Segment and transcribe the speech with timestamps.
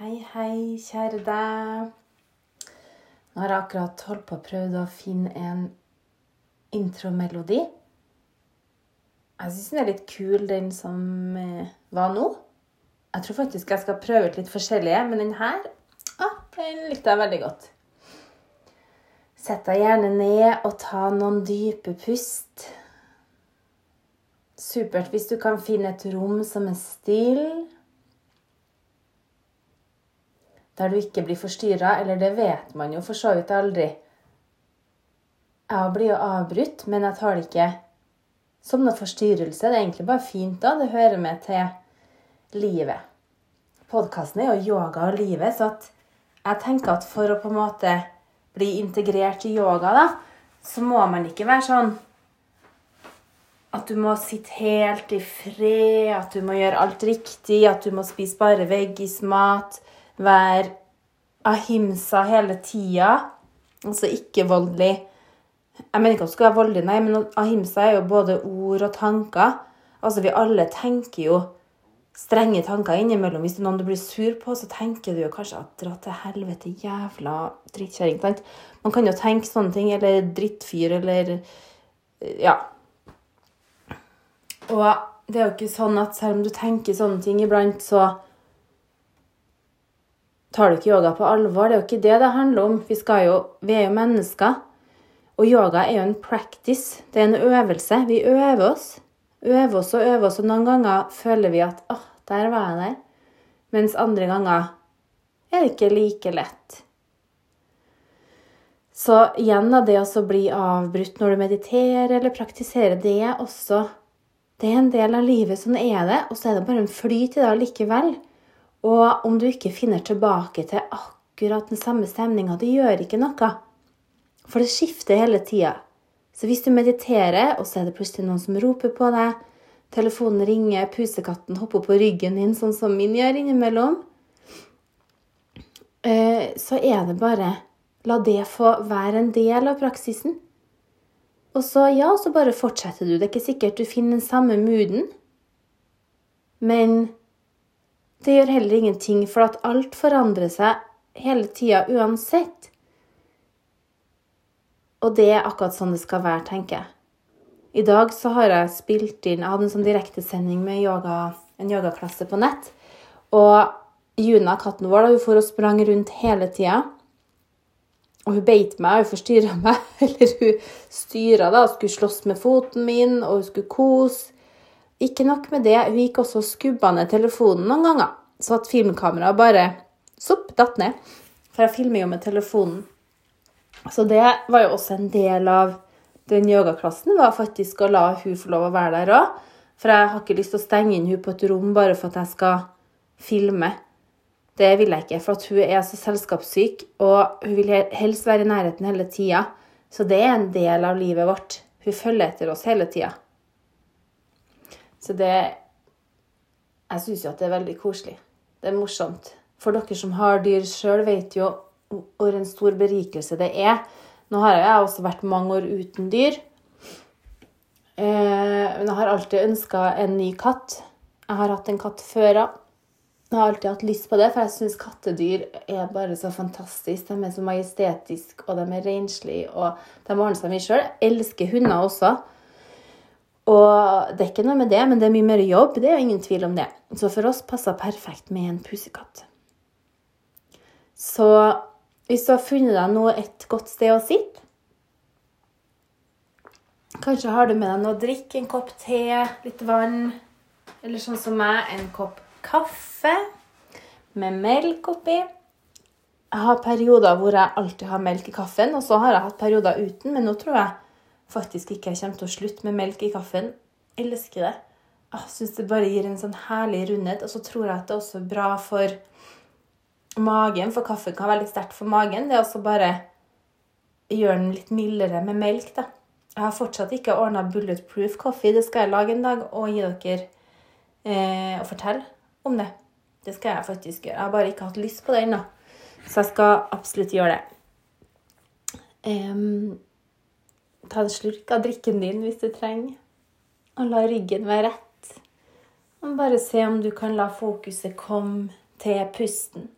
[0.00, 1.88] Hei, hei, kjære deg.
[3.34, 5.66] Nå har jeg akkurat holdt på å prøve å finne en
[6.72, 7.58] intromelodi.
[9.42, 11.02] Jeg syns den er litt kul, den som
[11.36, 12.30] eh, var nå.
[13.12, 17.12] Jeg tror faktisk jeg skal prøve ut litt forskjellige, men den her ah, den likte
[17.12, 17.66] jeg veldig godt.
[19.36, 22.70] Sett deg gjerne ned og ta noen dype pust.
[24.56, 27.50] Supert hvis du kan finne et rom som er stille
[30.80, 33.90] der du ikke blir forstyrra, eller det vet man jo for så vidt aldri.
[35.70, 37.68] Jeg blir jo avbrutt, men jeg tar det ikke
[38.64, 39.60] som noe forstyrrelse.
[39.62, 40.74] Det er egentlig bare fint, da.
[40.80, 43.06] Det hører med til livet.
[43.90, 45.72] Podkasten er jo yoga og livet, så
[46.40, 47.94] jeg tenker at for å på en måte
[48.56, 50.06] bli integrert i yoga, da,
[50.64, 51.92] så må man ikke være sånn
[53.70, 57.94] at du må sitte helt i fred, at du må gjøre alt riktig, at du
[57.94, 59.78] må spise bare veggismat
[60.20, 60.70] være
[61.48, 63.14] ahimsa hele tida,
[63.84, 65.06] altså ikke voldelig.
[65.80, 68.84] Jeg mener ikke at du skal være voldelig, nei, men ahimsa er jo både ord
[68.84, 69.56] og tanker.
[70.02, 71.40] Altså, vi alle tenker jo
[72.16, 73.42] strenge tanker innimellom.
[73.44, 75.94] Hvis det er noen du blir sur på, så tenker du jo kanskje at 'dra
[76.02, 77.36] til helvete, jævla
[77.72, 78.42] drittkjerring'.
[78.84, 79.92] Man kan jo tenke sånne ting.
[79.92, 81.40] Eller drittfyr, eller
[82.38, 82.58] Ja.
[84.68, 88.18] Og det er jo ikke sånn at selv om du tenker sånne ting iblant, så
[90.52, 91.68] tar du ikke yoga på alvor.
[91.68, 92.80] Det er jo ikke det det handler om.
[92.88, 94.58] Vi, jo, vi er jo mennesker.
[95.40, 97.02] Og yoga er jo en practice.
[97.12, 98.02] Det er en øvelse.
[98.08, 98.90] Vi øver oss.
[99.40, 101.96] Øver oss og øver oss, og noen ganger føler vi at 'Å,
[102.28, 102.96] der var jeg der'.
[103.72, 104.74] Mens andre ganger
[105.52, 106.82] er det ikke like lett.
[108.92, 113.88] Så igjen da, det å bli avbrutt når du mediterer eller praktiserer, det er også
[114.60, 115.56] Det er en del av livet.
[115.56, 116.18] Sånn er det.
[116.28, 118.10] Og så er det bare en flyt i det allikevel.
[118.86, 123.50] Og om du ikke finner tilbake til akkurat den samme stemninga, det gjør ikke noe.
[124.48, 125.76] For det skifter hele tida.
[126.32, 129.34] Så hvis du mediterer, og så er det plutselig noen som roper på deg,
[129.92, 133.98] telefonen ringer, pusekatten hopper på ryggen din, sånn som min gjør innimellom,
[136.06, 137.56] eh, så er det bare
[138.08, 140.38] La det få være en del av praksisen.
[141.52, 143.18] Og så, ja, så bare fortsetter du.
[143.18, 145.10] Det er ikke sikkert du finner den samme mooden,
[146.64, 147.10] men
[148.24, 150.80] det gjør heller ingenting, for at alt forandrer seg
[151.16, 152.70] hele tida uansett.
[155.00, 156.90] Og det er akkurat sånn det skal være, tenker jeg.
[157.80, 161.70] I dag så har jeg spilt inn Jeg hadde en sånn direktesending med yoga, en
[161.70, 162.72] yogaklasse på nett.
[163.30, 163.70] Og
[164.20, 166.82] Juna, katten vår, da, hun for og sprang rundt hele tida.
[168.26, 169.78] Og hun beit meg, hun forstyrra meg.
[170.04, 170.58] Eller hun
[170.92, 174.34] styra da, Hun skulle slåss med foten min, og hun skulle kose.
[175.00, 178.68] Ikke nok med det, hun gikk også og skubba ned telefonen noen ganger, så at
[178.68, 179.66] filmkameraet bare
[180.20, 180.96] sopp, datt ned.
[181.54, 182.82] For jeg filmer jo med telefonen.
[183.88, 185.78] Så det var jo også en del av
[186.30, 189.38] den yogaklassen, var faktisk å la hun få lov å være der òg.
[189.80, 192.12] For jeg har ikke lyst til å stenge inn hun på et rom bare for
[192.12, 192.66] at jeg skal
[193.20, 193.72] filme.
[194.60, 198.50] Det vil jeg ikke, for hun er så selskapssyk, og hun vil helst være i
[198.52, 199.46] nærheten hele tida.
[199.88, 201.62] Så det er en del av livet vårt.
[201.86, 203.14] Hun følger etter oss hele tida.
[205.00, 205.56] Så det
[206.90, 208.16] Jeg syns jo at det er veldig koselig.
[208.60, 209.28] Det er morsomt.
[209.62, 211.52] For dere som har dyr sjøl, vet jo
[211.90, 213.84] hvor en stor berikelse det er.
[214.30, 216.38] Nå har jeg også vært mange år uten dyr.
[218.00, 220.80] Eh, men jeg har alltid ønska en ny katt.
[221.28, 222.58] Jeg har hatt en katt før av.
[223.30, 227.12] Jeg har alltid hatt lyst på det, for jeg syns kattedyr er bare så fantastisk.
[227.12, 229.78] De er så majestetiske, og de er renslige, og
[230.08, 230.82] de ordner seg mye sjøl.
[231.06, 232.16] Elsker hunder også.
[233.50, 235.80] Og det er ikke noe med det, men det er mye mer jobb.
[235.82, 236.68] Det er ingen tvil om det.
[236.94, 239.24] Så for oss passer perfekt med en pusekatt.
[240.94, 241.26] Så
[242.10, 244.42] hvis du har funnet deg nå et godt sted å sitte
[247.00, 250.10] Kanskje har du med deg noe å drikke, en kopp te, litt vann.
[250.84, 253.14] Eller sånn som meg, en kopp kaffe
[254.20, 255.16] med melk oppi.
[255.16, 259.38] Jeg har perioder hvor jeg alltid har melk i kaffen, og så har jeg hatt
[259.40, 260.89] perioder uten, men nå tror jeg
[261.30, 263.52] faktisk ikke jeg kommer til å slutte med melk i kaffen.
[263.96, 264.56] Jeg elsker det.
[265.10, 267.22] Jeg syns det bare gir en sånn herlig rundhet.
[267.26, 268.98] Og så tror jeg at det er også bra for
[270.20, 272.28] magen, for kaffen kan være litt sterkt for magen.
[272.30, 272.90] Det er også bare
[274.10, 275.86] gjøre den litt mildere med melk, da.
[276.36, 278.54] Jeg har fortsatt ikke ordna bulletproof coffee.
[278.54, 280.28] Det skal jeg lage en dag og gi dere
[281.04, 282.04] eh, og fortelle
[282.46, 282.68] om det.
[283.26, 284.14] Det skal jeg faktisk gjøre.
[284.14, 285.42] Jeg har bare ikke hatt lyst på det ennå.
[286.06, 287.42] Så jeg skal absolutt gjøre det.
[289.10, 289.78] Um,
[290.90, 292.96] Ta en slurk av drikken din hvis du trenger.
[293.78, 295.12] Og la ryggen være rett.
[296.02, 298.48] Og bare se om du kan la fokuset komme
[298.82, 299.68] til pusten.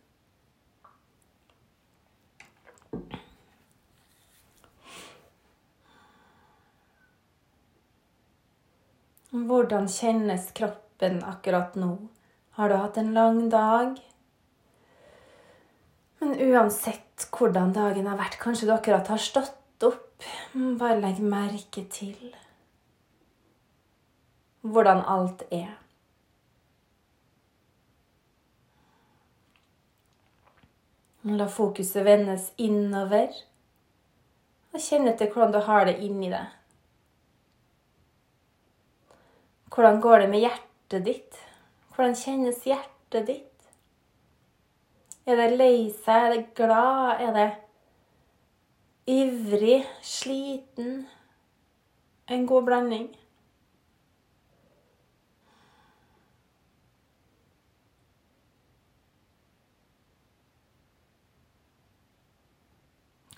[9.32, 11.94] Hvordan kjennes kroppen akkurat nå?
[12.56, 13.97] Har du hatt en lang dag?
[16.20, 19.56] Men uansett hvordan dagen har vært, kanskje du akkurat har stått
[20.53, 22.33] bare legg merke til
[24.63, 25.71] hvordan alt er.
[31.23, 33.31] La fokuset vendes innover,
[34.73, 36.59] og kjenn etter hvordan du har det inni deg.
[39.73, 41.39] Hvordan går det med hjertet ditt?
[41.95, 43.69] Hvordan kjennes hjertet ditt?
[45.25, 46.27] Er det lei seg?
[46.27, 47.23] Er det glad?
[47.23, 47.47] Er det
[49.07, 49.87] ivrig?
[50.03, 51.07] Sliten?
[52.27, 53.09] En god blanding.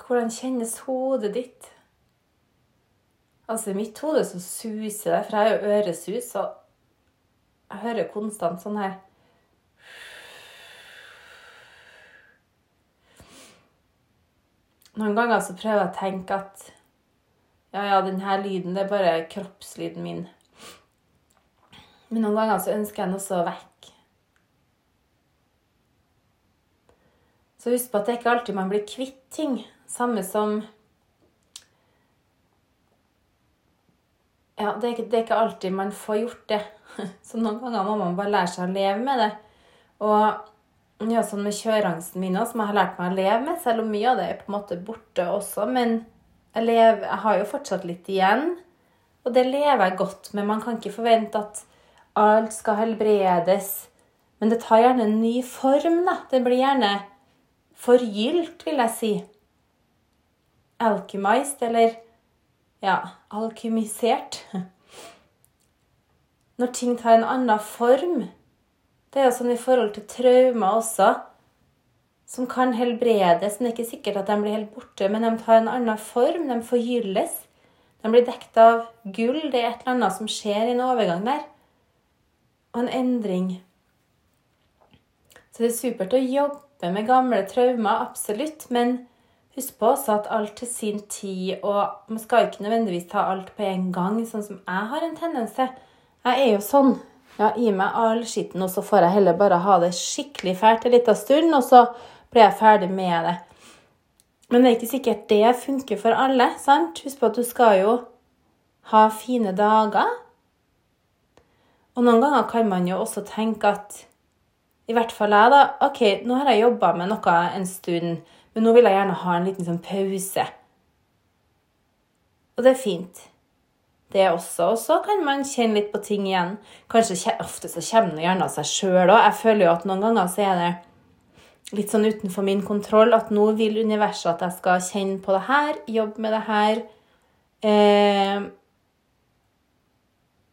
[0.07, 1.71] Hvordan kjennes hodet ditt?
[3.49, 6.45] Altså, I mitt hode så suser det, for jeg har jo øresus, så
[7.71, 8.99] jeg hører konstant sånn her
[14.95, 16.69] Noen ganger så prøver jeg å tenke at
[17.75, 20.21] ja, ja, denne lyden det er bare kroppslyden min.
[22.13, 23.89] Men noen ganger så ønsker jeg den også vekk.
[27.59, 29.59] Så husk på at det er ikke alltid man blir kvitt ting.
[29.91, 30.61] Samme som
[34.55, 36.61] Ja, det er, ikke, det er ikke alltid man får gjort det.
[37.27, 39.31] Så noen ganger må man bare lære seg å leve med det.
[40.07, 40.54] Og
[41.13, 43.85] ja, sånn med kjøreangsten min òg, som jeg har lært meg å leve med, selv
[43.85, 45.67] om mye av det er på en måte borte også.
[45.71, 45.97] Men
[46.55, 48.55] jeg, lever, jeg har jo fortsatt litt igjen,
[49.25, 50.49] og det lever jeg godt med.
[50.49, 51.65] Man kan ikke forvente at
[52.21, 53.73] alt skal helbredes.
[54.41, 56.19] Men det tar gjerne en ny form, da.
[56.31, 56.93] Det blir gjerne
[57.85, 59.13] forgylt, vil jeg si.
[60.85, 61.97] Alkymized, eller
[62.85, 62.99] ja,
[63.33, 64.43] alkymisert.
[66.61, 68.29] Når ting tar en annen form,
[69.15, 71.13] det er jo sånn i forhold til traumer også,
[72.27, 73.61] som kan helbredes.
[73.61, 76.49] Det er ikke sikkert at de blir helt borte, men de tar en annen form.
[76.51, 77.37] De forgylles.
[78.03, 79.39] De blir dekket av gull.
[79.53, 81.47] Det er et eller annet som skjer i en overgang der.
[82.75, 83.49] Og en endring.
[85.55, 88.67] Så det er supert å jobbe med gamle traumer, absolutt.
[88.75, 89.05] Men
[89.55, 93.55] husk på også at alt til sin tid, og man skal ikke nødvendigvis ta alt
[93.55, 95.71] på en gang, sånn som jeg har en tendens til.
[96.27, 96.97] Jeg er jo sånn.
[97.35, 100.85] Ja, gi meg all skitten, og så får jeg heller bare ha det skikkelig fælt
[100.87, 101.81] en liten stund, og så
[102.31, 103.35] blir jeg ferdig med det.
[104.51, 106.53] Men det er ikke sikkert det funker for alle.
[106.59, 107.01] sant?
[107.03, 107.97] Husk på at du skal jo
[108.93, 110.13] ha fine dager.
[111.95, 114.05] Og noen ganger kan man jo også tenke at
[114.87, 115.61] I hvert fall jeg, da.
[115.87, 118.19] OK, nå har jeg jobba med noe en stund,
[118.55, 120.45] men nå vil jeg gjerne ha en liten sånn pause.
[122.55, 123.23] Og det er fint
[124.15, 124.71] det også.
[124.73, 126.57] Og så kan man kjenne litt på ting igjen.
[126.91, 129.21] Kanskje Ofte så kommer det gjerne av seg sjøl òg.
[129.27, 130.73] Jeg føler jo at noen ganger så er det
[131.75, 135.45] litt sånn utenfor min kontroll at nå vil universet at jeg skal kjenne på det
[135.49, 136.83] her, jobbe med det her.
[137.65, 138.45] Eh,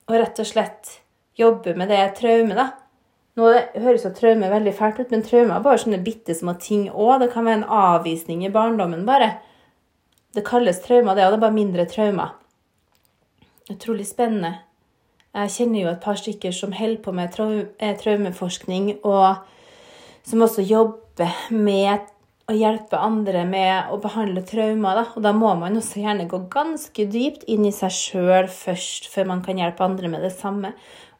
[0.10, 0.98] og rett og slett
[1.40, 2.72] jobbe med det traumet, da.
[3.40, 3.48] Nå
[3.80, 7.22] høres jo traume veldig fælt ut, men traume er bare sånne bitte små ting òg.
[7.22, 9.38] Det kan være en avvisning i barndommen, bare.
[10.36, 12.36] Det kalles traumer, det, og det er bare mindre traumer.
[13.70, 14.56] Utrolig spennende.
[15.32, 17.62] Jeg kjenner jo et par stykker som holder på med trau
[18.02, 19.44] traumeforskning, og
[20.28, 22.10] som også jobber med
[22.52, 24.98] å hjelpe andre med å behandle traumer.
[24.98, 25.06] Da.
[25.16, 29.32] Og da må man også gjerne gå ganske dypt inn i seg sjøl først, før
[29.32, 30.74] man kan hjelpe andre med det samme.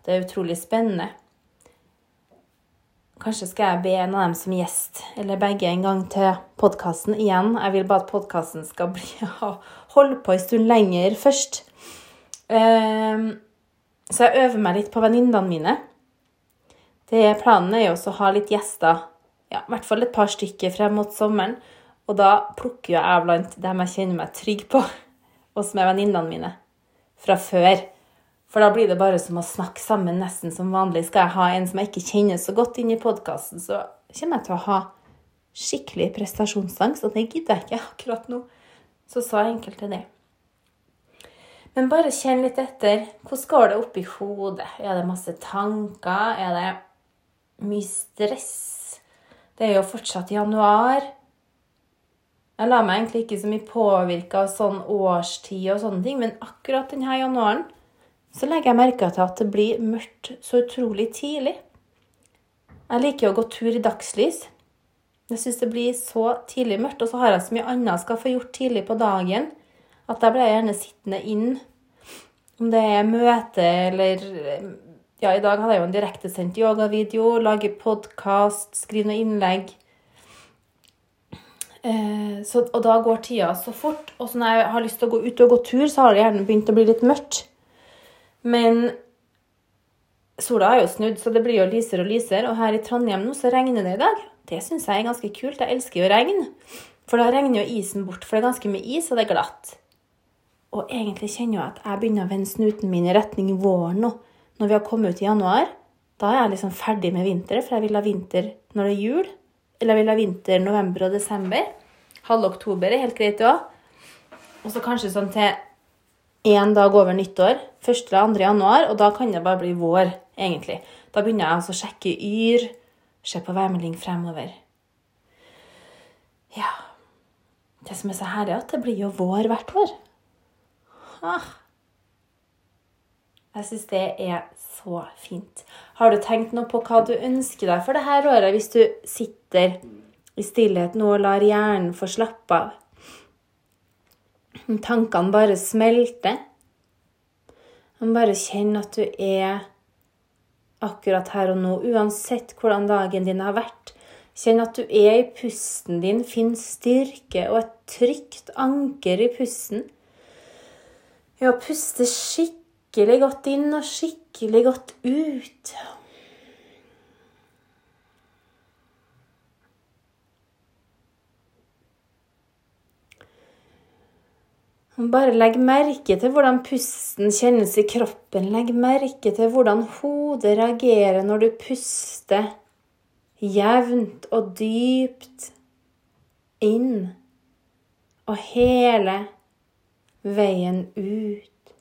[0.04, 1.12] Det er utrolig spennende.
[3.22, 7.14] Kanskje skal jeg be en av dem som gjest, eller begge, en gang til podkasten
[7.14, 7.54] igjen.
[7.54, 9.06] Jeg vil bare at podkasten skal bli,
[9.96, 11.62] holde på en stund lenger først.
[12.52, 13.28] Ehm,
[14.12, 15.78] så jeg øver meg litt på venninnene mine.
[17.12, 19.06] Det, planen er jo også å ha litt gjester,
[19.52, 21.58] ja, i hvert fall et par stykker frem mot sommeren.
[22.10, 24.82] Og da plukker jeg blant dem jeg kjenner meg trygg på,
[25.56, 26.54] og som er venninnene mine
[27.22, 27.84] fra før.
[28.52, 31.06] For da blir det bare som å snakke sammen nesten som vanlig.
[31.08, 34.42] Skal jeg ha en som jeg ikke kjenner så godt inn i podkasten, så kommer
[34.42, 34.80] jeg til å ha
[35.56, 38.42] skikkelig prestasjonsangst, og det gidder jeg ikke akkurat nå.
[39.08, 40.02] Så sa enkelt er det.
[41.78, 43.06] Men bare kjenn litt etter.
[43.24, 44.68] Hvordan går det oppi hodet?
[44.80, 46.36] Er det masse tanker?
[46.36, 46.72] Er det
[47.68, 49.00] mye stress?
[49.56, 51.06] Det er jo fortsatt januar.
[52.62, 56.36] Jeg lar meg egentlig ikke så mye påvirke av sånn årstid og sånne ting, men
[56.44, 57.64] akkurat denne januaren
[58.36, 61.56] så legger jeg merke til at det blir mørkt så utrolig tidlig.
[62.92, 64.44] Jeg liker å gå tur i dagslys.
[65.32, 68.04] Jeg syns det blir så tidlig mørkt, og så har jeg så mye annet jeg
[68.04, 69.50] skal få gjort tidlig på dagen,
[70.12, 71.46] at der blir jeg gjerne sittende inn.
[72.62, 74.26] Om det er møte eller
[75.22, 79.70] Ja, i dag hadde jeg jo en direktesendt yogavideo, lage podkast, skrive noe innlegg.
[81.82, 84.14] Eh, så, og da går tida så fort.
[84.18, 86.16] Og så når jeg har lyst til å gå ut og gå tur, så har
[86.16, 87.44] det gjerne begynt å bli litt mørkt.
[88.42, 88.82] Men
[90.42, 92.50] sola er jo snudd, så det blir jo lysere og lysere.
[92.50, 94.26] Og her i Trondheim nå så regner det i dag.
[94.50, 95.62] Det syns jeg er ganske kult.
[95.62, 96.50] Jeg elsker jo regn.
[97.10, 99.34] For da regner jo isen bort, for det er ganske mye is, og det er
[99.34, 99.76] glatt.
[100.72, 104.12] Og egentlig kjenner jeg at jeg begynner å vende snuten min i retning våren nå
[104.62, 105.72] når vi har kommet ut i januar,
[106.22, 109.02] da er jeg liksom ferdig med vinter, for jeg vil ha vinter når det er
[109.02, 109.30] jul.
[109.82, 111.72] Eller jeg vil ha vinter november og desember.
[112.28, 113.64] Halv oktober er helt greit òg.
[114.62, 115.50] Og så kanskje sånn til
[116.46, 117.90] én dag over nyttår, 1.
[118.12, 118.44] eller 2.
[118.44, 120.78] januar, og da kan det bare bli vår, egentlig.
[121.10, 122.68] Da begynner jeg altså å sjekke yr,
[123.26, 124.54] se på værmelding fremover.
[126.58, 126.70] Ja
[127.88, 129.94] Det som er så herlig, er at det blir jo vår hvert år.
[131.22, 131.46] Ah.
[133.54, 135.64] Jeg syns det er så fint.
[136.00, 139.76] Har du tenkt noe på hva du ønsker deg for dette året, hvis du sitter
[140.40, 142.72] i stillhet nå og lar hjernen få slappe av?
[144.82, 146.40] Tankene bare smelter.
[148.02, 149.68] Bare kjenn at du er
[150.82, 153.94] akkurat her og nå, uansett hvordan dagen din har vært.
[154.34, 159.86] Kjenn at du er i pusten din, finn styrke og et trygt anker i pusten.
[161.42, 165.72] Ja, puste skikkelig skikkelig godt inn og skikkelig godt ut.
[175.12, 178.52] Bare legg merke til hvordan pusten kjennes i kroppen.
[178.52, 182.52] Legg merke til hvordan hodet reagerer når du puster
[183.40, 185.54] jevnt og dypt
[186.62, 187.08] inn
[188.28, 189.22] og hele
[190.22, 191.74] veien ut.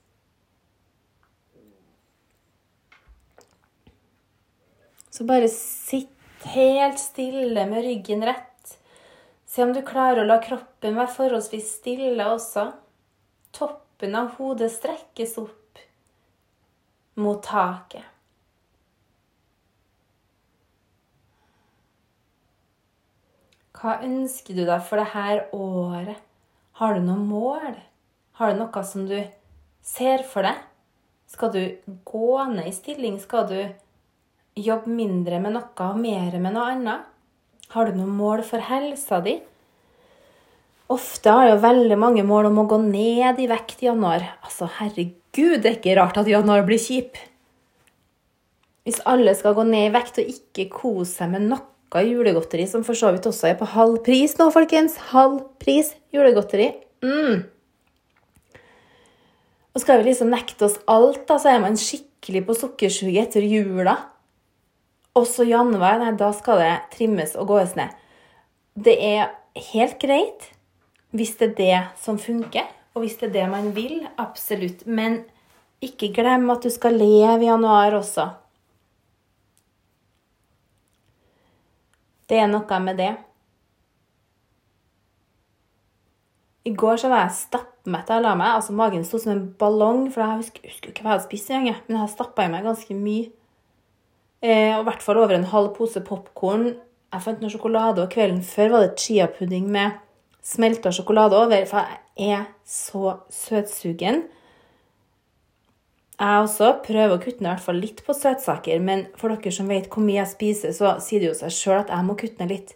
[5.10, 8.78] Så bare sitt helt stille med ryggen rett.
[9.44, 12.70] Se om du klarer å la kroppen være forholdsvis stille også.
[13.52, 15.82] Toppen av hodet strekkes opp
[17.20, 18.06] mot taket.
[23.80, 26.18] Hva ønsker du deg for dette året?
[26.80, 27.78] Har du noe mål?
[28.40, 29.18] Har du noe som du
[29.84, 30.56] ser for deg?
[31.28, 31.62] Skal du
[32.08, 33.18] gå ned i stilling?
[33.20, 33.58] Skal du
[34.56, 37.04] jobbe mindre med noe og mer med noe annet?
[37.74, 39.36] Har du noen mål for helsa di?
[40.88, 44.24] Ofte har jeg veldig mange mål om å gå ned i vekt i januar.
[44.40, 47.20] Altså, herregud, det er ikke rart at januar blir kjip.
[48.88, 52.88] Hvis alle skal gå ned i vekt og ikke kose seg med noe julegodteri, som
[52.88, 56.72] for så vidt også er på halv pris nå, folkens Halv pris julegodteri.
[57.04, 57.50] Mm.
[59.74, 63.46] Og skal vi liksom nekte oss alt, da, så er man skikkelig på sukkersuget etter
[63.46, 63.96] jula.
[65.18, 67.94] Også januar, nei, da skal det trimmes og gås ned.
[68.74, 69.30] Det er
[69.72, 70.50] helt greit
[71.14, 74.04] hvis det er det som funker, og hvis det er det man vil.
[74.18, 74.84] Absolutt.
[74.86, 75.24] Men
[75.82, 78.28] ikke glem at du skal leve i januar også.
[82.30, 83.14] Det er noe med det.
[86.68, 88.56] I går så var jeg stappmett da jeg la meg.
[88.58, 91.52] altså Magen sto som en ballong, for jeg husker, husker ikke hva jeg hadde spist
[91.54, 91.78] engang.
[91.86, 93.30] Men jeg har stappa i meg ganske mye.
[94.40, 96.74] Eh, og i hvert fall over en halv pose popkorn.
[97.10, 99.96] Jeg fant noe sjokolade, og kvelden før var det chiapudding med
[100.44, 101.64] smelta sjokolade over.
[101.68, 101.88] For
[102.20, 104.26] jeg er så søtsugen.
[106.20, 109.54] Jeg også prøver å kutte ned i hvert fall litt på søtsaker, men for dere
[109.56, 112.16] som vet hvor mye jeg spiser, så sier det jo seg sjøl at jeg må
[112.20, 112.74] kutte ned litt.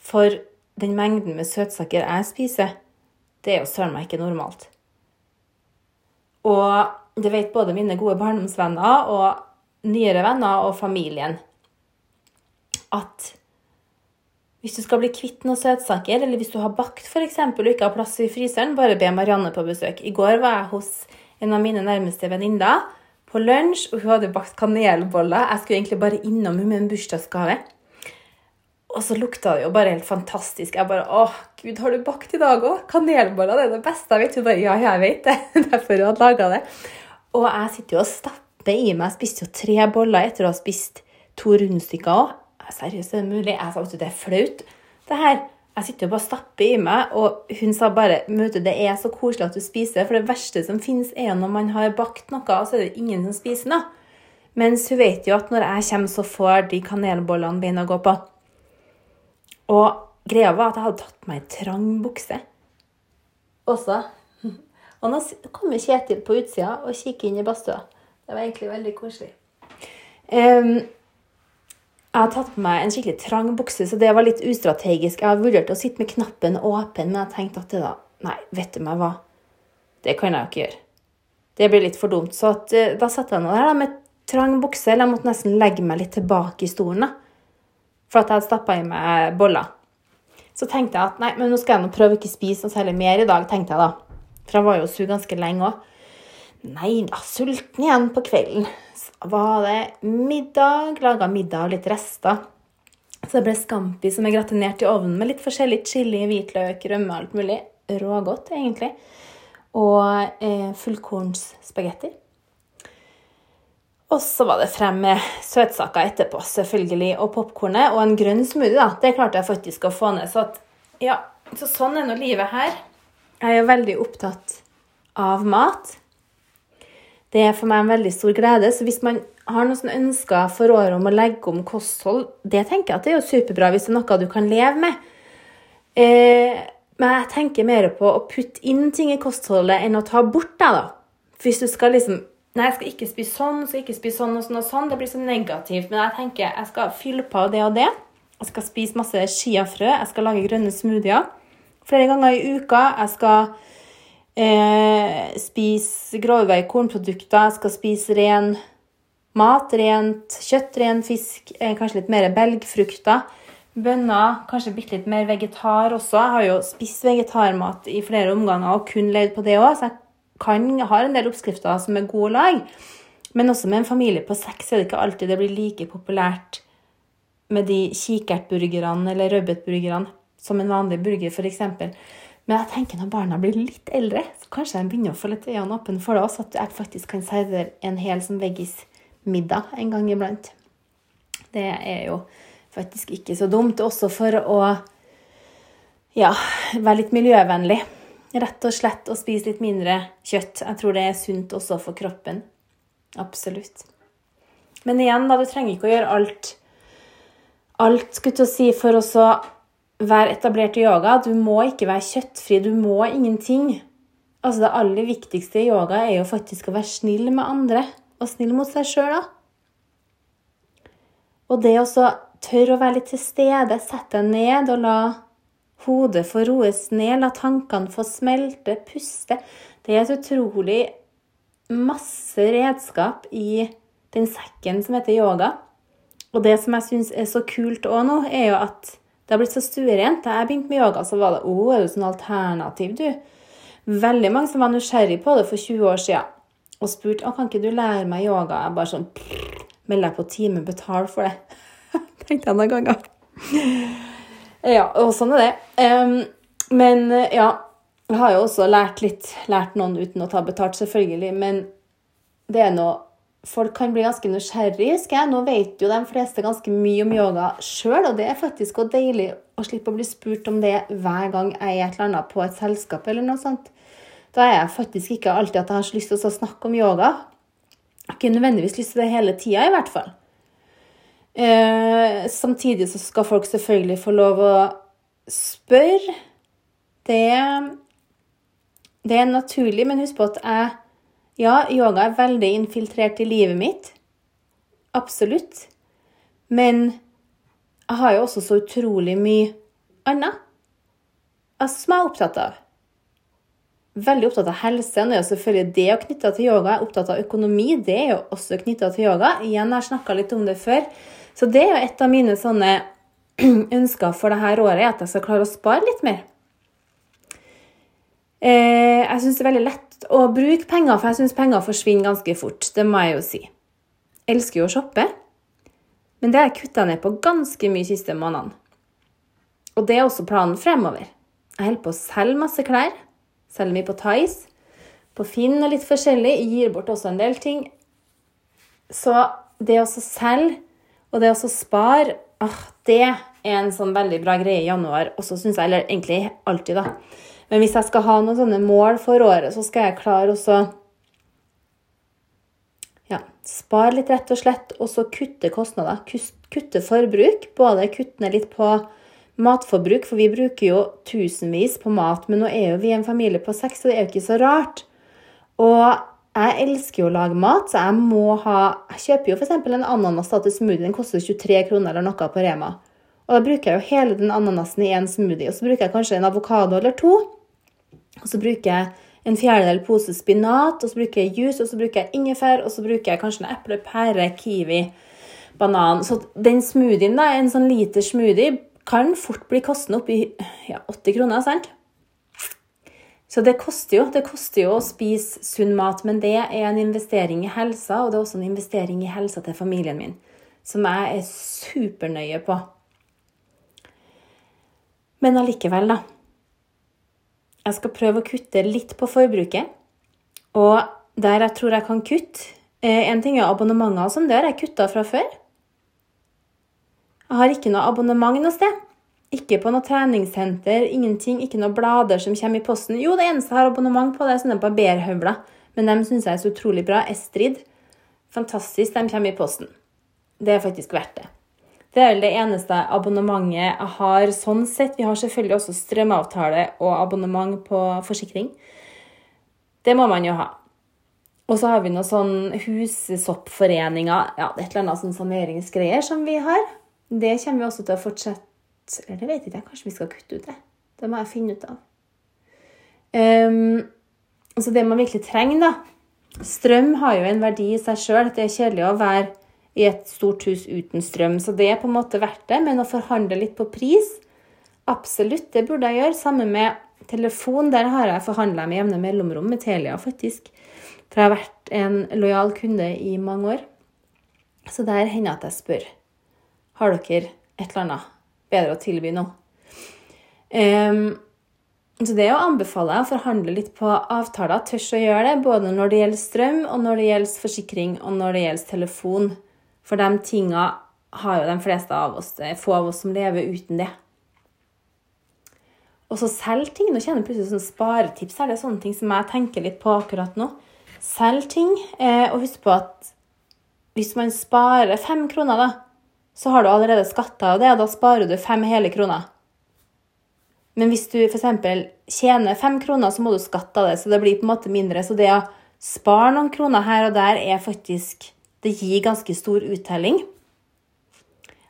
[0.00, 0.38] For
[0.82, 2.74] den mengden med søtsaker jeg spiser,
[3.42, 4.68] det er jo søren meg ikke normalt.
[6.46, 11.38] Og det vet både mine gode barndomsvenner og nyere venner og familien
[12.92, 13.32] at
[14.62, 17.38] hvis du skal bli kvitt noen søtsaker, eller hvis du har bakt f.eks.
[17.50, 20.04] og ikke har plass i fryseren, bare be Marianne på besøk.
[20.06, 20.90] I går var jeg hos
[21.42, 22.84] en av mine nærmeste venninner
[23.26, 25.48] på lunsj, og hun hadde bakt kanelboller.
[25.50, 27.58] Jeg skulle egentlig bare innom henne med en bursdagsgave.
[28.92, 30.76] Og så lukta det jo bare helt fantastisk.
[30.76, 31.24] Jeg bare Å,
[31.62, 32.82] gud, har du bakt i dag òg?
[32.90, 34.36] Kanelboller det er det beste jeg vet.
[34.36, 35.38] Hun bare Ja, jeg vet det.
[35.72, 36.60] Derfor hun hadde laga det.
[37.38, 39.06] Og jeg sitter jo og stapper i meg.
[39.08, 41.00] Jeg spiste jo tre boller etter å ha spist
[41.40, 42.36] to rundstykker òg.
[42.72, 43.56] Seriøst, er det mulig?
[43.56, 44.62] Jeg sa at det er flaut,
[45.08, 45.42] det her.
[45.76, 48.92] Jeg sitter jo bare og stapper i meg, og hun sa bare Møte, det er
[49.00, 52.32] så koselig at du spiser, for det verste som finnes, er når man har bakt
[52.32, 53.86] noe, og så er det ingen som spiser noe.
[54.60, 57.96] Mens hun vet jo at når jeg kommer, så får de kanelbollene bein å gå
[58.04, 58.12] på.
[59.72, 62.42] Og greia var at jeg hadde tatt meg ei trang bukse
[63.66, 64.02] også.
[65.02, 65.20] Og nå
[65.54, 67.80] kommer Kjetil på utsida og kikker inn i badstua.
[68.22, 69.32] Det var egentlig veldig koselig.
[70.32, 70.76] Um,
[72.12, 75.24] jeg har tatt på meg en skikkelig trang bukse, så det var litt ustrategisk.
[75.24, 78.36] Jeg har vurdert å sitte med knappen åpen, men jeg tenkte at det da Nei,
[78.54, 79.16] vet du meg hva?
[80.06, 80.76] Det kan jeg jo ikke gjøre.
[81.58, 82.36] Det blir litt for dumt.
[82.36, 83.96] Så at, eh, da satt jeg nå der da, med
[84.30, 87.02] trang bukse, eller jeg måtte nesten legge meg litt tilbake i stolen.
[87.02, 87.08] da.
[88.12, 89.70] For at jeg hadde stappa i meg boller.
[90.52, 92.92] Så tenkte jeg at nei, men nå skal jeg nå prøve ikke spise noe særlig
[92.98, 94.18] mer i dag, tenkte jeg da.
[94.44, 95.88] For jeg var jo sur ganske lenge òg.
[96.76, 98.68] Nei da, sulten igjen på kvelden.
[98.94, 102.44] Så var det middag, laga middag og litt rester.
[103.22, 107.16] Så det ble scampi som er gratinert i ovnen med litt forskjellig chili, hvitløk, rømme,
[107.16, 107.58] alt mulig.
[107.92, 108.92] Rågodt, egentlig.
[109.78, 112.12] Og eh, fullkornsspagetti.
[114.12, 117.14] Og så var det frem med søtsaker etterpå, selvfølgelig.
[117.24, 118.90] Og popkornet og en grønn smoothie, da.
[119.00, 120.28] Det klarte jeg faktisk å få ned.
[120.28, 120.58] Så, at,
[121.00, 121.16] ja,
[121.56, 122.74] så sånn er nå livet her.
[123.40, 124.58] Jeg er jo veldig opptatt
[125.18, 125.94] av mat.
[127.32, 128.68] Det er for meg en veldig stor glede.
[128.76, 132.92] Så hvis man har noen ønsker for året om å legge om kosthold, det tenker
[132.92, 135.08] jeg at det er jo superbra hvis det er noe du kan leve med.
[135.96, 136.60] Eh,
[137.00, 140.52] men jeg tenker mer på å putte inn ting i kostholdet enn å ta bort
[140.60, 140.68] det.
[140.68, 140.84] da.
[141.42, 142.20] Hvis du skal liksom
[142.52, 144.88] Nei, jeg skal ikke spise sånn, skal ikke spise sånn og sånn og sånn.
[144.90, 145.88] Det blir så negativt.
[145.88, 147.88] Men jeg tenker jeg skal fylle på det og det.
[148.42, 149.88] Jeg skal spise masse chiafrø.
[149.88, 151.30] Jeg skal lage grønne smoothier
[151.88, 152.82] flere ganger i uka.
[153.00, 153.54] Jeg skal
[154.36, 157.48] eh, spise grove kornprodukter.
[157.48, 158.52] Jeg skal spise ren
[159.38, 163.24] mat, rent kjøtt, ren fisk, eh, kanskje litt mer belgfrukter.
[163.72, 166.18] Bønner, kanskje bitte litt mer vegetar også.
[166.20, 169.88] Jeg har jo spist vegetarmat i flere omganger og kun levd på det òg, så
[170.42, 172.64] kan, har en del oppskrifter som er gode å lage.
[173.38, 176.60] Men også med en familie på seks er det ikke alltid det blir like populært
[177.52, 180.10] med de kikertburgerne eller rødbetburgerne
[180.42, 181.60] som en vanlig burger, f.eks.
[182.48, 185.46] Men jeg tenker når barna blir litt eldre, så kanskje de begynner å få litt
[185.46, 189.92] øynene åpne for det også, at jeg faktisk kan servere en hel som veggismiddag en
[189.94, 190.50] gang iblant.
[191.54, 192.24] Det er jo
[192.74, 193.80] faktisk ikke så dumt.
[193.84, 194.58] Også for å
[196.18, 196.32] ja,
[196.74, 197.78] være litt miljøvennlig.
[198.32, 200.62] Rett og slett å spise litt mindre kjøtt.
[200.64, 202.40] Jeg tror det er sunt også for kroppen.
[203.20, 203.84] Absolutt.
[204.88, 206.54] Men igjen, da, du trenger ikke å gjøre alt
[207.82, 209.26] alt skulle til si for å
[210.02, 211.18] være etablert i yoga.
[211.24, 212.60] Du må ikke være kjøttfri.
[212.64, 213.80] Du må ingenting.
[214.42, 217.86] Altså Det aller viktigste i yoga er jo faktisk å være snill med andre.
[218.22, 219.22] Og snill mot seg sjøl, da.
[221.50, 221.86] Og det å
[222.42, 224.98] tørre å være litt til stede, sette deg ned og la
[225.82, 229.38] Hodet får roes ned, la tankene få smelte, puste.
[229.82, 230.80] Det er et utrolig
[231.72, 233.66] masse redskap i
[234.14, 235.52] den sekken som heter yoga.
[236.32, 239.40] Og det som jeg syns er så kult òg nå, er jo at det har
[239.40, 240.22] blitt så stuerent.
[240.24, 243.08] Da jeg begynte med yoga, så var det å, er du sånn alternativ, du?
[244.02, 246.30] Veldig mange som var nysgjerrig på det for 20 år siden
[246.82, 248.64] og spurte å, kan ikke du lære meg yoga.
[248.66, 249.10] Jeg bare sånn
[249.90, 251.58] Meld deg på time, betal for det.
[252.28, 254.10] Tenkte jeg noen ganger.
[254.62, 255.52] Ja, og sånn er det.
[255.82, 256.18] Um,
[256.72, 257.48] men ja,
[258.12, 261.32] jeg har jo også lært litt, lært noen uten å ta betalt, selvfølgelig.
[261.34, 261.64] Men
[262.52, 263.00] det er noe
[263.42, 265.28] Folk kan bli ganske nysgjerrige, husker jeg.
[265.32, 268.92] Nå vet jo de fleste ganske mye om yoga sjøl, og det er faktisk også
[268.92, 272.30] deilig å slippe å bli spurt om det hver gang jeg er et eller annet
[272.30, 273.66] på et selskap eller noe sånt.
[274.30, 276.76] Da er jeg faktisk ikke alltid at jeg har så lyst til å snakke om
[276.78, 277.08] yoga.
[278.04, 280.12] Jeg har ikke nødvendigvis lyst til det hele tida, i hvert fall.
[281.34, 284.54] Eh, samtidig så skal folk selvfølgelig få lov å
[285.32, 286.14] spørre.
[287.08, 287.22] Det,
[289.08, 290.70] det er naturlig, men husk på at jeg
[291.40, 293.86] Ja, yoga er veldig infiltrert i livet mitt.
[294.94, 295.66] Absolutt.
[296.52, 296.92] Men
[297.88, 299.54] jeg har jo også så utrolig mye
[300.04, 300.36] annet
[301.56, 302.60] altså, som jeg er opptatt av.
[304.08, 305.04] Veldig opptatt av helse.
[305.04, 306.68] Nå er jo selvfølgelig det knytta til yoga.
[306.68, 307.66] Jeg er opptatt av økonomi.
[307.84, 309.34] Det er jo også knytta til yoga.
[309.40, 310.84] Igjen, jeg har snakka litt om det før.
[311.38, 312.72] Så det er jo et av mine sånne
[313.78, 316.20] ønsker for dette året, at jeg skal klare å spare litt mer.
[318.42, 322.10] Eh, jeg syns det er veldig lett å bruke penger, for jeg syns penger forsvinner
[322.10, 322.68] ganske fort.
[322.74, 323.42] Det må jeg jo si.
[324.22, 325.06] Jeg elsker jo å shoppe,
[326.22, 328.54] men det har jeg kutta ned på ganske mye de siste månedene.
[329.78, 331.06] Og det er også planen fremover.
[331.56, 332.92] Jeg holder på å selge masse klær.
[333.52, 334.50] Selger mye på Tice,
[335.16, 336.34] på Finn og litt forskjellig.
[336.34, 337.66] Jeg gir bort også en del ting.
[338.92, 339.14] Så
[339.60, 340.60] det å selge
[341.12, 345.12] og det å spare, ah, det er en sånn veldig bra greie i januar.
[345.18, 347.20] Og så syns jeg, eller egentlig alltid, da.
[347.52, 350.58] Men hvis jeg skal ha noen sånne mål for året, så skal jeg klare å
[353.12, 356.00] ja, spare litt, rett og slett, og så kutte kostnader.
[356.52, 357.50] Kutte forbruk.
[357.58, 358.70] Både kutte ned litt på
[359.42, 363.40] matforbruk, for vi bruker jo tusenvis på mat, men nå er jo vi en familie
[363.42, 364.84] på seks, så det er jo ikke så rart.
[365.60, 365.84] Og
[366.32, 368.58] jeg elsker jo å lage mat, så jeg må ha
[368.94, 369.50] Jeg kjøper jo f.eks.
[369.52, 370.86] en ananas til smoothie.
[370.86, 372.78] Den koster 23 kroner eller noe på Rema.
[373.28, 375.50] Og da bruker jeg jo hele den ananasen i én smoothie.
[375.50, 377.12] Og så bruker jeg kanskje en avokado eller to.
[378.22, 381.78] Og så bruker jeg en fjerdedel pose spinat, og så bruker jeg juice, og så
[381.78, 384.80] bruker jeg ingefær, og så bruker jeg kanskje en eple, pære, kiwi,
[385.60, 386.02] banan.
[386.06, 388.56] Så den smoothien, da, en sånn liter smoothie,
[388.88, 390.16] kan fort bli kostende oppi
[390.66, 391.70] ja, 80 kroner, sant?
[393.32, 394.04] Så det koster jo.
[394.12, 398.12] Det koster jo å spise sunn mat, men det er en investering i helsa, og
[398.12, 400.16] det er også en investering i helsa til familien min,
[400.68, 402.58] som jeg er supernøye på.
[405.24, 406.02] Men allikevel, da.
[407.62, 409.70] Jeg skal prøve å kutte litt på forbruket.
[410.58, 410.82] Og
[411.16, 412.48] der jeg tror jeg kan kutte
[412.82, 415.28] eh, En ting er abonnementer og sånn, det har jeg kutta fra før.
[417.30, 418.80] Jeg har ikke noe abonnement noe sted.
[419.32, 422.98] Ikke på noe treningssenter, ingenting, ikke noe blader som kommer i posten.
[423.00, 425.38] Jo, det eneste jeg har abonnement på, det er sånne barberhøvler.
[425.76, 427.00] Men dem syns jeg er så utrolig bra.
[427.08, 427.62] Estrid.
[428.32, 429.70] Fantastisk, de kommer i posten.
[430.42, 431.30] Det er faktisk verdt det.
[431.92, 434.94] Det er vel det eneste abonnementet jeg har sånn sett.
[434.96, 438.48] Vi har selvfølgelig også strømavtale og abonnement på forsikring.
[439.84, 440.48] Det må man jo ha.
[441.48, 446.38] Og så har vi noen sånn hussoppforeninger, ja, et eller annet sånn saneringsgreier som vi
[446.40, 446.64] har.
[447.12, 448.51] Det kommer vi også til å fortsette
[449.00, 450.58] Eller det vet jeg, kanskje vi skal kutte ut det.
[451.00, 451.80] Det må jeg finne ut av.
[453.12, 453.82] Um,
[454.56, 455.72] altså det man virkelig trenger, da
[456.40, 458.30] Strøm har jo en verdi i seg sjøl.
[458.32, 459.26] Det er kjedelig å være
[459.76, 461.36] i et stort hus uten strøm.
[461.42, 462.62] Så det er på en måte verdt det.
[462.64, 464.18] Men å forhandle litt på pris
[464.90, 466.16] Absolutt, det burde jeg gjøre.
[466.18, 467.68] Sammen med telefon.
[467.70, 470.48] Der har jeg forhandla med jevne mellomrom med Telia, faktisk.
[471.12, 473.62] For jeg har vært en lojal kunde i mange år.
[474.72, 475.86] Så der hender at jeg spør
[476.80, 478.10] har dere et eller annet
[478.52, 479.26] bedre å tilby nå.
[480.52, 481.04] Um,
[482.02, 485.92] så det å anbefale å forhandle litt på avtaler, tørs å gjøre det, både når
[485.92, 489.28] det gjelder strøm, og når det gjelder forsikring, og når det gjelder telefon.
[489.86, 490.66] For de tinga
[491.22, 492.32] har jo de fleste av oss.
[492.58, 493.90] Få av oss som lever uten det.
[496.12, 496.90] Og så selg ting.
[496.92, 498.50] Nå kjenner jeg plutselig sånn sparetips her.
[498.50, 500.50] Det er sånne ting som jeg tenker litt på akkurat nå.
[501.02, 501.72] Selg ting.
[501.98, 503.12] Eh, og husk på at
[503.96, 505.68] hvis man sparer fem kroner, da,
[506.34, 509.28] så har du allerede skatta av det, og da sparer du fem hele kroner.
[510.78, 511.44] Men hvis du f.eks.
[512.08, 514.72] tjener fem kroner, så må du skatte av det, så det blir på en måte
[514.72, 515.02] mindre.
[515.04, 515.42] Så det å
[515.82, 518.30] spare noen kroner her og der er faktisk
[518.62, 520.20] det gir ganske stor uttelling.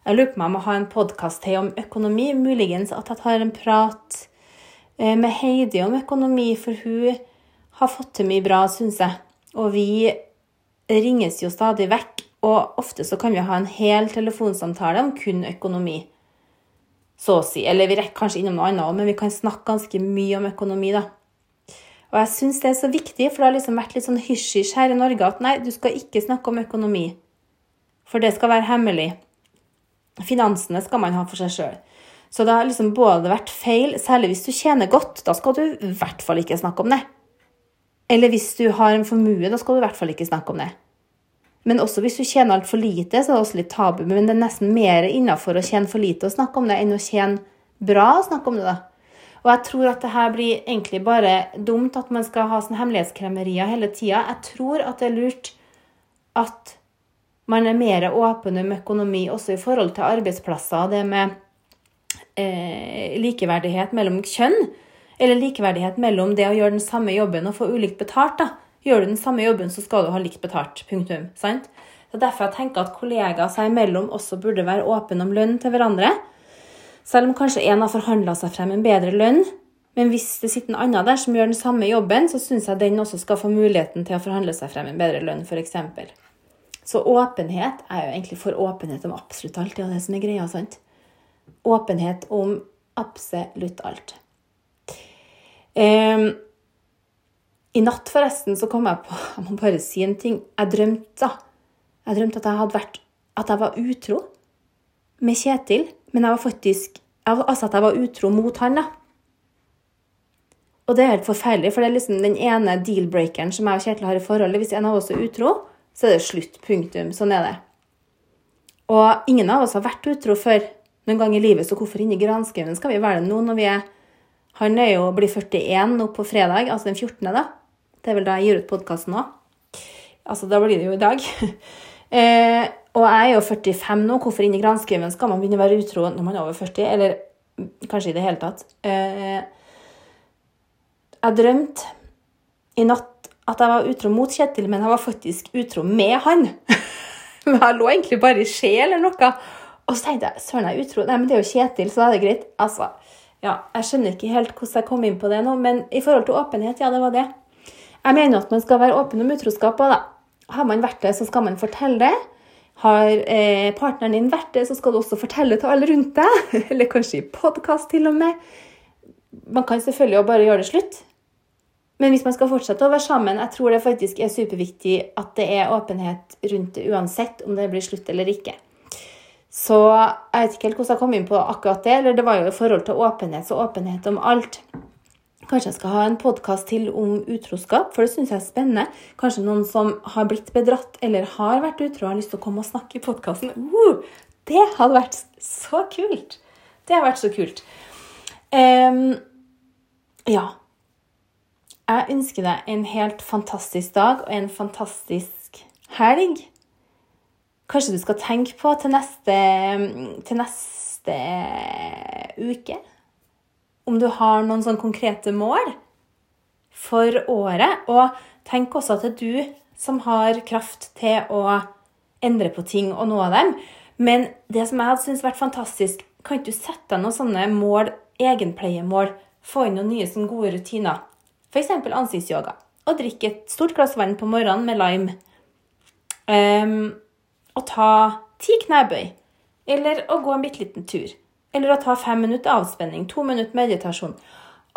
[0.02, 2.32] Jeg lurer på meg om å ha en podkast til om økonomi.
[2.36, 4.18] Muligens at jeg tar en prat
[4.98, 7.16] eh, med Heidi om økonomi, for hun
[7.78, 9.16] har fått til mye bra, syns jeg.
[9.56, 10.10] Og vi
[10.90, 15.44] ringes jo stadig vekk, og ofte så kan vi ha en hel telefonsamtale om kun
[15.46, 16.00] økonomi.
[17.22, 17.62] Så å si.
[17.70, 20.48] Eller vi rekker kanskje innom noe annet òg, men vi kan snakke ganske mye om
[20.50, 21.04] økonomi, da.
[22.12, 24.74] Og jeg syns det er så viktig, for det har liksom vært litt sånn hysj-hysj
[24.76, 27.06] her i Norge at nei, du skal ikke snakke om økonomi.
[28.10, 29.12] For det skal være hemmelig.
[30.26, 31.78] Finansene skal man ha for seg sjøl.
[32.32, 35.22] Så det har liksom både vært feil, særlig hvis du tjener godt.
[35.24, 37.00] Da skal du i hvert fall ikke snakke om det.
[38.12, 40.60] Eller hvis du har en formue, da skal du i hvert fall ikke snakke om
[40.60, 40.72] det.
[41.68, 44.02] Men også hvis du tjener altfor lite, så er det også litt tabu.
[44.06, 46.96] Men det er nesten mer innafor å tjene for lite og snakke om det, enn
[46.96, 47.42] å tjene
[47.82, 48.78] bra og snakke om det, da.
[49.42, 52.78] Og jeg tror at det her blir egentlig bare dumt at man skal ha sånn
[52.78, 54.22] hemmelighetskremmerier hele tida.
[54.28, 55.50] Jeg tror at det er lurt
[56.38, 56.76] at
[57.50, 60.92] man er mer åpen om økonomi også i forhold til arbeidsplasser.
[60.94, 61.34] Det med
[62.38, 64.70] eh, likeverdighet mellom kjønn.
[65.18, 68.38] Eller likeverdighet mellom det å gjøre den samme jobben og få ulikt betalt.
[68.38, 68.52] da.
[68.82, 70.84] Gjør du den samme jobben, så skal du ha likt betalt.
[70.88, 71.28] Punktum.
[71.38, 71.68] Sant?
[72.12, 75.72] Er derfor jeg tenker at kollegaer seg imellom også burde være åpne om lønn til
[75.72, 76.10] hverandre.
[77.08, 79.42] Selv om kanskje en har forhandla seg frem en bedre lønn.
[79.96, 82.80] Men hvis det sitter en annen der som gjør den samme jobben, så syns jeg
[82.80, 85.74] den også skal få muligheten til å forhandle seg frem en bedre lønn, f.eks.
[86.88, 89.76] Så åpenhet er jo egentlig for åpenhet om absolutt alt.
[89.76, 90.78] Det er det som er greia, sant?
[91.68, 92.56] Åpenhet om
[92.98, 94.16] absolutt alt.
[95.76, 96.32] Um,
[97.72, 100.42] I natt, forresten, så kom jeg på Jeg må bare si en ting.
[100.60, 101.30] Jeg drømte
[102.06, 102.98] Jeg drømte at jeg hadde vært
[103.40, 104.18] At jeg var utro
[105.22, 105.86] med Kjetil.
[106.12, 108.88] Men jeg var faktisk Altså at jeg var utro mot han, da.
[110.90, 113.84] Og det er helt forferdelig, for det er liksom den ene deal-breakeren som jeg og
[113.84, 114.58] Kjetil har i forholdet.
[114.58, 115.52] Hvis en av oss er utro,
[115.94, 116.58] så er det slutt.
[116.66, 117.12] Punktum.
[117.14, 117.52] Sånn er det.
[118.90, 120.66] Og ingen av oss har vært utro før
[121.06, 123.70] noen gang i livet, så hvorfor inni granskauen skal vi være det nå når vi
[123.70, 123.86] er
[124.58, 127.46] Han er jo blir 41 nå på fredag, altså den 14., da.
[128.02, 129.32] Det er vel da jeg gir ut podkasten òg.
[130.22, 131.22] Altså, da blir det jo i dag.
[132.18, 134.18] eh, og jeg er jo 45 nå.
[134.22, 136.88] Hvorfor inni granskauen skal man begynne å være utro når man er over 40?
[136.88, 137.20] Eller
[137.88, 138.64] Kanskje i det hele tatt.
[138.82, 139.42] Eh,
[141.22, 141.90] jeg drømte
[142.80, 146.46] i natt at jeg var utro mot Kjetil, men jeg var faktisk utro med han.
[147.44, 149.28] Men jeg lå egentlig bare i skje eller noe.
[149.90, 151.02] Og så tenkte jeg søren, jeg er utro.
[151.08, 152.44] Nei, men det er jo Kjetil, så da er det greit.
[152.62, 152.86] Altså,
[153.42, 156.28] ja, Jeg skjønner ikke helt hvordan jeg kom inn på det nå, men i forhold
[156.28, 157.24] til åpenhet, ja, det var det.
[158.02, 160.00] Jeg mener at man skal være åpen om utroskap òg, da.
[160.52, 162.14] Har man vært det, så skal man fortelle det.
[162.82, 166.52] Har eh, partneren din vært det, så skal du også fortelle til alle rundt deg.
[166.72, 168.52] Eller kanskje i podkast, til og med.
[169.54, 171.00] Man kan selvfølgelig jo bare gjøre det slutt.
[172.02, 175.36] Men hvis man skal fortsette å være sammen, jeg tror det faktisk er superviktig at
[175.38, 178.56] det er åpenhet rundt det uansett om det blir slutt eller ikke.
[179.52, 181.98] Så jeg vet ikke helt hvordan jeg kom inn på akkurat det.
[182.00, 184.58] Eller det var jo i forhold til åpenhet, så åpenhet om alt.
[185.52, 188.84] Kanskje jeg skal ha en podkast til om utroskap, for det syns jeg er spennende.
[189.20, 192.62] Kanskje noen som har blitt bedratt eller har vært utro, har lyst til å komme
[192.62, 193.50] og snakke i podkasten.
[193.52, 194.00] Uh,
[194.48, 196.38] det hadde vært så kult!
[196.88, 197.60] Det hadde vært så kult.
[198.48, 199.02] Um,
[200.24, 200.46] ja.
[201.92, 205.60] Jeg ønsker deg en helt fantastisk dag og en fantastisk
[205.98, 206.40] helg.
[207.68, 209.36] Kanskje du skal tenke på til neste,
[210.24, 211.18] til neste
[212.40, 212.80] uke
[213.88, 215.74] om du har noen sånn konkrete mål
[216.72, 217.84] for året.
[217.90, 218.14] Og
[218.48, 221.60] tenk også at det er du som har kraft til å
[222.22, 223.54] endre på ting og av dem.
[224.02, 227.46] Men det som jeg hadde syntes vært fantastisk, kan ikke du sette deg noen sånne
[227.50, 227.90] mål,
[228.22, 229.10] egenpleiemål?
[229.42, 231.02] Få inn noen nye sånn gode rutiner.
[231.50, 231.72] F.eks.
[231.72, 232.54] ansiktsyoga.
[232.86, 235.16] Å drikke et stort glass vann på morgenen med lime.
[236.30, 236.94] Um,
[237.58, 237.90] å ta
[238.42, 239.10] ti knebøy.
[239.66, 241.10] Eller å gå en bitte liten tur.
[241.52, 243.06] Eller å ta fem minutter avspenning.
[243.12, 244.14] To minutter meditasjon.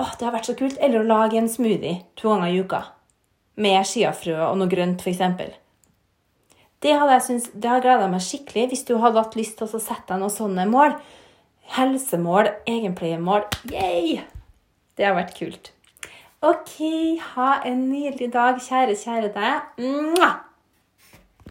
[0.01, 0.79] Åh, det har vært så kult.
[0.83, 2.81] Eller å lage en smoothie to ganger i uka.
[3.63, 5.21] Med skiafrø og noe grønt, f.eks.
[6.83, 9.69] Det hadde jeg synes, det har gleda meg skikkelig hvis du hadde hatt lyst til
[9.69, 10.97] å sette deg noen sånne mål.
[11.77, 13.47] Helsemål, egenpleiemål.
[13.71, 14.19] Yay!
[14.95, 15.71] Det har vært kult.
[16.45, 16.75] OK,
[17.33, 19.79] ha en nydelig dag, kjære, kjære deg.
[19.81, 20.35] Mwah!